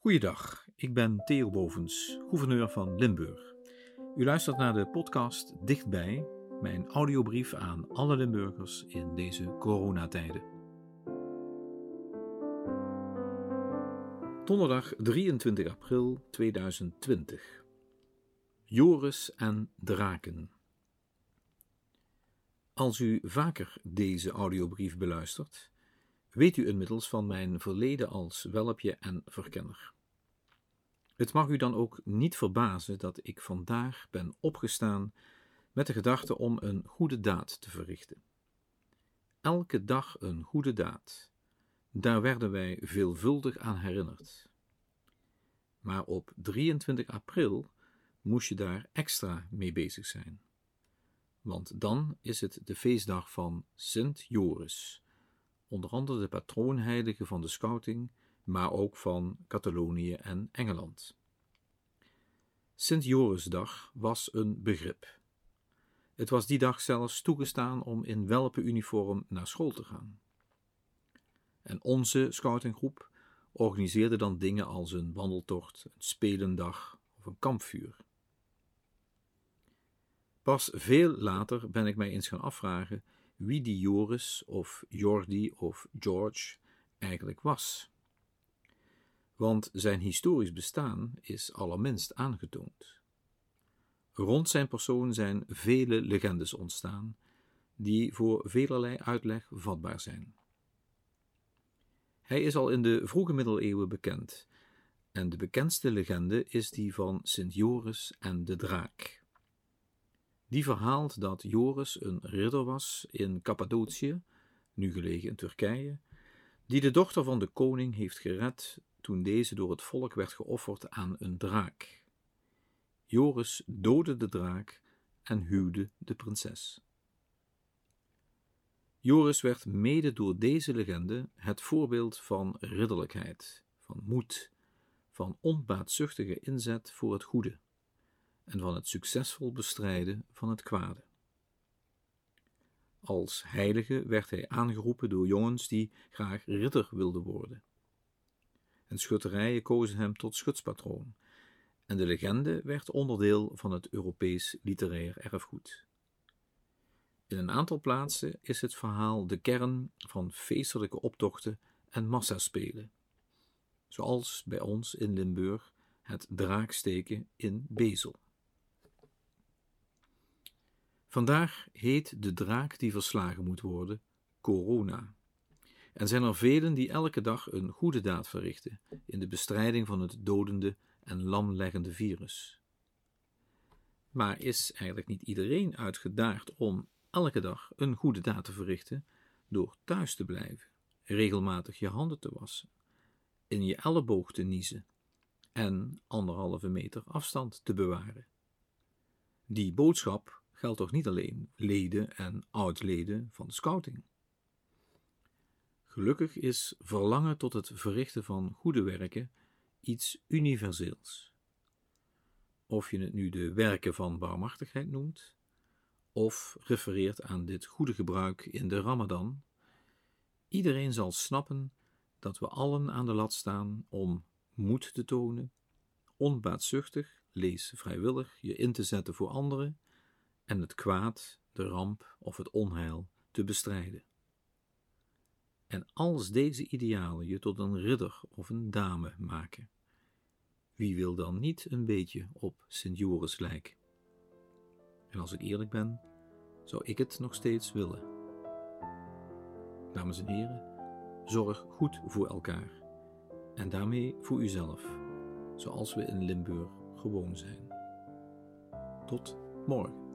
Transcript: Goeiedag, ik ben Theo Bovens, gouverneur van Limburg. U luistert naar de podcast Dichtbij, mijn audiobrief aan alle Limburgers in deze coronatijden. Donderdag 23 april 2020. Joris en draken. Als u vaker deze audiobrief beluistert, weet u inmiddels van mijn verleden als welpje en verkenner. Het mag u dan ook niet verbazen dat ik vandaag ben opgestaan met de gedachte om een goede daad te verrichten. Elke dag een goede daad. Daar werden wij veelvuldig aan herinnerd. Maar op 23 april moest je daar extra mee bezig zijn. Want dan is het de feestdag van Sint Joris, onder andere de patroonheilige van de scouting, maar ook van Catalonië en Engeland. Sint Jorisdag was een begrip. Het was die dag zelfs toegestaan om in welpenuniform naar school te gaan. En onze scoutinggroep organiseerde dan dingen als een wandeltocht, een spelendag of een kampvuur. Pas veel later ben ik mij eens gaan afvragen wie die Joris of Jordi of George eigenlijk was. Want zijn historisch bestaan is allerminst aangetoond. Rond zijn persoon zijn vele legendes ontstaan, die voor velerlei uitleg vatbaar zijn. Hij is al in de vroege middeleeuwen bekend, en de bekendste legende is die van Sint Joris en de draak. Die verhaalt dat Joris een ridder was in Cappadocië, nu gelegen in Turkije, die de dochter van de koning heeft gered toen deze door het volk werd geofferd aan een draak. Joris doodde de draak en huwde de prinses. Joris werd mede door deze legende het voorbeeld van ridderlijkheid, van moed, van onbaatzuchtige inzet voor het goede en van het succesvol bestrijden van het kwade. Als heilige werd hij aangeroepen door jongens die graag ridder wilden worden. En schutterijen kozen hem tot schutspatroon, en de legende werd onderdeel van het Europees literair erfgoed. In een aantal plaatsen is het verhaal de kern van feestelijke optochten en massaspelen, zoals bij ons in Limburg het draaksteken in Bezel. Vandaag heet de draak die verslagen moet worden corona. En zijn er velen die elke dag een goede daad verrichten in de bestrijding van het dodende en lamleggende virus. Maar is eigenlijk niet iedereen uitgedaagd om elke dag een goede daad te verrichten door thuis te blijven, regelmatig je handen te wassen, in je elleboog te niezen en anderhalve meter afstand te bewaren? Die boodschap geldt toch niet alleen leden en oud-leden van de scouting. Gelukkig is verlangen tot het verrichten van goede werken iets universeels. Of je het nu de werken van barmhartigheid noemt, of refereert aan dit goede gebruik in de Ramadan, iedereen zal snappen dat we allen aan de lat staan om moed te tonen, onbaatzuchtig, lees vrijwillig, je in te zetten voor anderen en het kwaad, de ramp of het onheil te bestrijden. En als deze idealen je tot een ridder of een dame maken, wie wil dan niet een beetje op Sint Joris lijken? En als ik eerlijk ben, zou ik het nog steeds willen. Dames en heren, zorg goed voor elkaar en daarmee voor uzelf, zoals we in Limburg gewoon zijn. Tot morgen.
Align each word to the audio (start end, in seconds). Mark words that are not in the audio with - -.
Goeiedag, 0.00 0.66
ik 0.76 0.94
ben 0.94 1.24
Theo 1.24 1.50
Bovens, 1.50 2.18
gouverneur 2.28 2.68
van 2.68 2.98
Limburg. 2.98 3.54
U 4.16 4.24
luistert 4.24 4.56
naar 4.56 4.72
de 4.72 4.86
podcast 4.86 5.66
Dichtbij, 5.66 6.26
mijn 6.60 6.86
audiobrief 6.86 7.54
aan 7.54 7.88
alle 7.88 8.16
Limburgers 8.16 8.84
in 8.88 9.14
deze 9.14 9.56
coronatijden. 9.58 10.42
Donderdag 14.44 14.92
23 14.98 15.68
april 15.68 16.26
2020. 16.30 17.64
Joris 18.64 19.34
en 19.34 19.70
draken. 19.76 20.50
Als 22.72 22.98
u 22.98 23.20
vaker 23.22 23.76
deze 23.82 24.30
audiobrief 24.30 24.96
beluistert, 24.96 25.70
weet 26.38 26.56
u 26.56 26.66
inmiddels 26.66 27.08
van 27.08 27.26
mijn 27.26 27.60
verleden 27.60 28.08
als 28.08 28.42
welpje 28.42 28.96
en 29.00 29.22
verkenner. 29.26 29.92
Het 31.16 31.32
mag 31.32 31.48
u 31.48 31.56
dan 31.56 31.74
ook 31.74 32.00
niet 32.04 32.36
verbazen 32.36 32.98
dat 32.98 33.20
ik 33.22 33.40
vandaag 33.40 34.06
ben 34.10 34.34
opgestaan 34.40 35.12
met 35.72 35.86
de 35.86 35.92
gedachte 35.92 36.38
om 36.38 36.58
een 36.60 36.82
goede 36.86 37.20
daad 37.20 37.60
te 37.60 37.70
verrichten. 37.70 38.22
Elke 39.40 39.84
dag 39.84 40.16
een 40.18 40.42
goede 40.42 40.72
daad. 40.72 41.30
Daar 41.90 42.20
werden 42.20 42.50
wij 42.50 42.78
veelvuldig 42.82 43.58
aan 43.58 43.76
herinnerd. 43.76 44.48
Maar 45.80 46.04
op 46.04 46.32
23 46.36 47.06
april 47.06 47.70
moest 48.20 48.48
je 48.48 48.54
daar 48.54 48.88
extra 48.92 49.46
mee 49.50 49.72
bezig 49.72 50.06
zijn. 50.06 50.40
Want 51.40 51.80
dan 51.80 52.18
is 52.22 52.40
het 52.40 52.60
de 52.64 52.76
feestdag 52.76 53.32
van 53.32 53.64
Sint 53.74 54.24
Joris, 54.28 55.02
onder 55.68 55.90
andere 55.90 56.20
de 56.20 56.28
patroonheilige 56.28 57.26
van 57.26 57.40
de 57.40 57.48
scouting, 57.48 58.08
maar 58.44 58.72
ook 58.72 58.96
van 58.96 59.36
Catalonië 59.46 60.12
en 60.12 60.48
Engeland. 60.52 61.16
Sint 62.74 63.04
Jorisdag 63.04 63.90
was 63.94 64.32
een 64.32 64.62
begrip. 64.62 65.18
Het 66.14 66.30
was 66.30 66.46
die 66.46 66.58
dag 66.58 66.80
zelfs 66.80 67.22
toegestaan 67.22 67.82
om 67.82 68.04
in 68.04 68.26
welpenuniform 68.26 69.24
naar 69.28 69.46
school 69.46 69.70
te 69.70 69.84
gaan. 69.84 70.20
En 71.62 71.82
onze 71.82 72.26
scoutinggroep 72.30 73.10
organiseerde 73.52 74.16
dan 74.16 74.38
dingen 74.38 74.66
als 74.66 74.92
een 74.92 75.12
wandeltocht, 75.12 75.84
een 75.84 75.90
spelendag 75.98 76.98
of 77.18 77.26
een 77.26 77.38
kampvuur. 77.38 77.96
Pas 80.42 80.70
veel 80.72 81.10
later 81.10 81.70
ben 81.70 81.86
ik 81.86 81.96
mij 81.96 82.10
eens 82.10 82.28
gaan 82.28 82.40
afvragen 82.40 83.02
wie 83.38 83.62
die 83.62 83.78
Joris 83.78 84.42
of 84.46 84.84
Jordi 84.88 85.52
of 85.56 85.86
George 85.98 86.56
eigenlijk 86.98 87.40
was. 87.40 87.90
Want 89.36 89.70
zijn 89.72 90.00
historisch 90.00 90.52
bestaan 90.52 91.12
is 91.20 91.52
allerminst 91.52 92.14
aangetoond. 92.14 92.96
Rond 94.12 94.48
zijn 94.48 94.68
persoon 94.68 95.14
zijn 95.14 95.44
vele 95.46 96.00
legendes 96.00 96.54
ontstaan, 96.54 97.16
die 97.76 98.14
voor 98.14 98.42
velerlei 98.44 98.96
uitleg 98.96 99.46
vatbaar 99.50 100.00
zijn. 100.00 100.34
Hij 102.20 102.42
is 102.42 102.56
al 102.56 102.68
in 102.68 102.82
de 102.82 103.00
vroege 103.04 103.32
middeleeuwen 103.32 103.88
bekend, 103.88 104.48
en 105.12 105.28
de 105.28 105.36
bekendste 105.36 105.90
legende 105.90 106.44
is 106.48 106.70
die 106.70 106.94
van 106.94 107.20
Sint 107.22 107.54
Joris 107.54 108.14
en 108.18 108.44
de 108.44 108.56
draak. 108.56 109.17
Die 110.48 110.64
verhaalt 110.64 111.20
dat 111.20 111.42
Joris 111.42 112.02
een 112.02 112.18
ridder 112.22 112.64
was 112.64 113.06
in 113.10 113.42
Cappadocië, 113.42 114.20
nu 114.74 114.92
gelegen 114.92 115.28
in 115.28 115.34
Turkije, 115.34 115.98
die 116.66 116.80
de 116.80 116.90
dochter 116.90 117.24
van 117.24 117.38
de 117.38 117.46
koning 117.46 117.94
heeft 117.94 118.18
gered 118.18 118.78
toen 119.00 119.22
deze 119.22 119.54
door 119.54 119.70
het 119.70 119.82
volk 119.82 120.14
werd 120.14 120.32
geofferd 120.32 120.90
aan 120.90 121.16
een 121.18 121.38
draak. 121.38 122.02
Joris 123.04 123.62
doodde 123.66 124.16
de 124.16 124.28
draak 124.28 124.80
en 125.22 125.46
huwde 125.46 125.90
de 125.98 126.14
prinses. 126.14 126.80
Joris 129.00 129.40
werd 129.40 129.66
mede 129.66 130.12
door 130.12 130.38
deze 130.38 130.74
legende 130.74 131.28
het 131.34 131.60
voorbeeld 131.60 132.18
van 132.18 132.56
ridderlijkheid, 132.58 133.62
van 133.78 134.00
moed, 134.04 134.52
van 135.10 135.36
onbaatzuchtige 135.40 136.40
inzet 136.40 136.92
voor 136.92 137.12
het 137.12 137.22
goede 137.22 137.58
en 138.48 138.58
van 138.58 138.74
het 138.74 138.88
succesvol 138.88 139.52
bestrijden 139.52 140.24
van 140.32 140.48
het 140.48 140.62
kwade. 140.62 141.04
Als 143.00 143.42
heilige 143.46 144.02
werd 144.06 144.30
hij 144.30 144.48
aangeroepen 144.48 145.08
door 145.08 145.26
jongens 145.26 145.68
die 145.68 145.92
graag 146.10 146.44
ridder 146.44 146.88
wilden 146.90 147.22
worden. 147.22 147.62
En 148.86 148.98
schutterijen 148.98 149.62
kozen 149.62 149.98
hem 149.98 150.16
tot 150.16 150.34
schutspatroon, 150.36 151.14
en 151.86 151.96
de 151.96 152.06
legende 152.06 152.60
werd 152.64 152.90
onderdeel 152.90 153.52
van 153.54 153.70
het 153.70 153.88
Europees 153.88 154.56
literair 154.62 155.16
erfgoed. 155.16 155.86
In 157.26 157.38
een 157.38 157.50
aantal 157.50 157.80
plaatsen 157.80 158.38
is 158.40 158.60
het 158.60 158.74
verhaal 158.74 159.26
de 159.26 159.36
kern 159.36 159.90
van 159.96 160.32
feestelijke 160.32 161.00
optochten 161.00 161.58
en 161.90 162.08
massaspelen, 162.08 162.90
zoals 163.88 164.42
bij 164.46 164.60
ons 164.60 164.94
in 164.94 165.12
Limburg 165.12 165.72
het 166.02 166.26
draaksteken 166.28 167.28
in 167.36 167.66
Bezel. 167.68 168.20
Vandaag 171.18 171.68
heet 171.72 172.22
de 172.22 172.32
draak 172.32 172.78
die 172.78 172.92
verslagen 172.92 173.44
moet 173.44 173.60
worden 173.60 174.02
corona. 174.40 175.14
En 175.92 176.08
zijn 176.08 176.22
er 176.22 176.34
velen 176.34 176.74
die 176.74 176.88
elke 176.88 177.20
dag 177.20 177.52
een 177.52 177.68
goede 177.68 178.00
daad 178.00 178.28
verrichten 178.28 178.80
in 179.06 179.18
de 179.18 179.28
bestrijding 179.28 179.86
van 179.86 180.00
het 180.00 180.16
dodende 180.18 180.76
en 181.04 181.22
lamleggende 181.22 181.92
virus. 181.92 182.60
Maar 184.10 184.40
is 184.40 184.72
eigenlijk 184.72 185.08
niet 185.08 185.22
iedereen 185.22 185.76
uitgedaagd 185.76 186.54
om 186.54 186.88
elke 187.10 187.40
dag 187.40 187.70
een 187.76 187.94
goede 187.94 188.20
daad 188.20 188.44
te 188.44 188.52
verrichten 188.52 189.04
door 189.48 189.76
thuis 189.84 190.14
te 190.14 190.24
blijven, 190.24 190.68
regelmatig 191.04 191.78
je 191.78 191.88
handen 191.88 192.18
te 192.18 192.30
wassen, 192.32 192.68
in 193.48 193.64
je 193.64 193.76
elleboog 193.76 194.32
te 194.32 194.42
niezen 194.42 194.86
en 195.52 196.00
anderhalve 196.06 196.68
meter 196.68 197.02
afstand 197.04 197.60
te 197.64 197.74
bewaren? 197.74 198.26
Die 199.46 199.72
boodschap 199.72 200.38
geldt 200.58 200.78
toch 200.78 200.92
niet 200.92 201.06
alleen 201.06 201.52
leden 201.56 202.16
en 202.16 202.46
oud-leden 202.50 203.28
van 203.32 203.46
de 203.46 203.52
scouting. 203.52 204.02
Gelukkig 205.86 206.36
is 206.36 206.74
verlangen 206.78 207.38
tot 207.38 207.52
het 207.52 207.70
verrichten 207.74 208.24
van 208.24 208.52
goede 208.52 208.82
werken 208.82 209.30
iets 209.80 210.18
universeels. 210.26 211.32
Of 212.66 212.90
je 212.90 212.98
het 212.98 213.12
nu 213.12 213.28
de 213.28 213.52
werken 213.52 213.94
van 213.94 214.18
barmhartigheid 214.18 214.90
noemt, 214.90 215.36
of 216.12 216.56
refereert 216.60 217.22
aan 217.22 217.44
dit 217.44 217.66
goede 217.66 217.94
gebruik 217.94 218.46
in 218.46 218.68
de 218.68 218.80
Ramadan, 218.80 219.42
iedereen 220.48 220.92
zal 220.92 221.12
snappen 221.12 221.72
dat 222.18 222.38
we 222.38 222.46
allen 222.46 222.90
aan 222.90 223.06
de 223.06 223.14
lat 223.14 223.32
staan 223.32 223.86
om 223.88 224.24
moed 224.54 224.94
te 224.94 225.04
tonen, 225.04 225.52
onbaatzuchtig, 226.16 227.22
lees 227.32 227.72
vrijwillig, 227.76 228.38
je 228.40 228.54
in 228.54 228.72
te 228.72 228.82
zetten 228.82 229.14
voor 229.14 229.28
anderen 229.28 229.78
en 230.48 230.60
het 230.60 230.74
kwaad, 230.74 231.40
de 231.52 231.68
ramp 231.68 232.16
of 232.18 232.36
het 232.36 232.50
onheil 232.50 233.08
te 233.30 233.44
bestrijden. 233.44 234.02
En 235.66 235.86
als 235.92 236.30
deze 236.30 236.68
idealen 236.68 237.26
je 237.26 237.38
tot 237.38 237.58
een 237.58 237.78
ridder 237.80 238.20
of 238.28 238.48
een 238.48 238.70
dame 238.70 239.14
maken, 239.18 239.68
wie 240.74 240.96
wil 240.96 241.14
dan 241.14 241.38
niet 241.38 241.66
een 241.70 241.84
beetje 241.84 242.28
op 242.32 242.64
Sint 242.68 242.98
Joris 242.98 243.38
lijken? 243.38 243.74
En 245.08 245.20
als 245.20 245.32
ik 245.32 245.40
eerlijk 245.40 245.70
ben, 245.70 246.00
zou 246.64 246.84
ik 246.84 246.98
het 246.98 247.18
nog 247.18 247.34
steeds 247.34 247.72
willen. 247.72 248.02
Dames 249.92 250.18
en 250.20 250.28
heren, 250.28 250.62
zorg 251.24 251.64
goed 251.68 252.00
voor 252.06 252.26
elkaar 252.26 252.82
en 253.54 253.68
daarmee 253.68 254.14
voor 254.20 254.42
uzelf, 254.42 254.82
zoals 255.56 255.94
we 255.94 256.04
in 256.04 256.24
Limburg 256.24 256.70
gewoon 256.94 257.36
zijn. 257.36 257.72
Tot 259.06 259.36
morgen. 259.66 260.07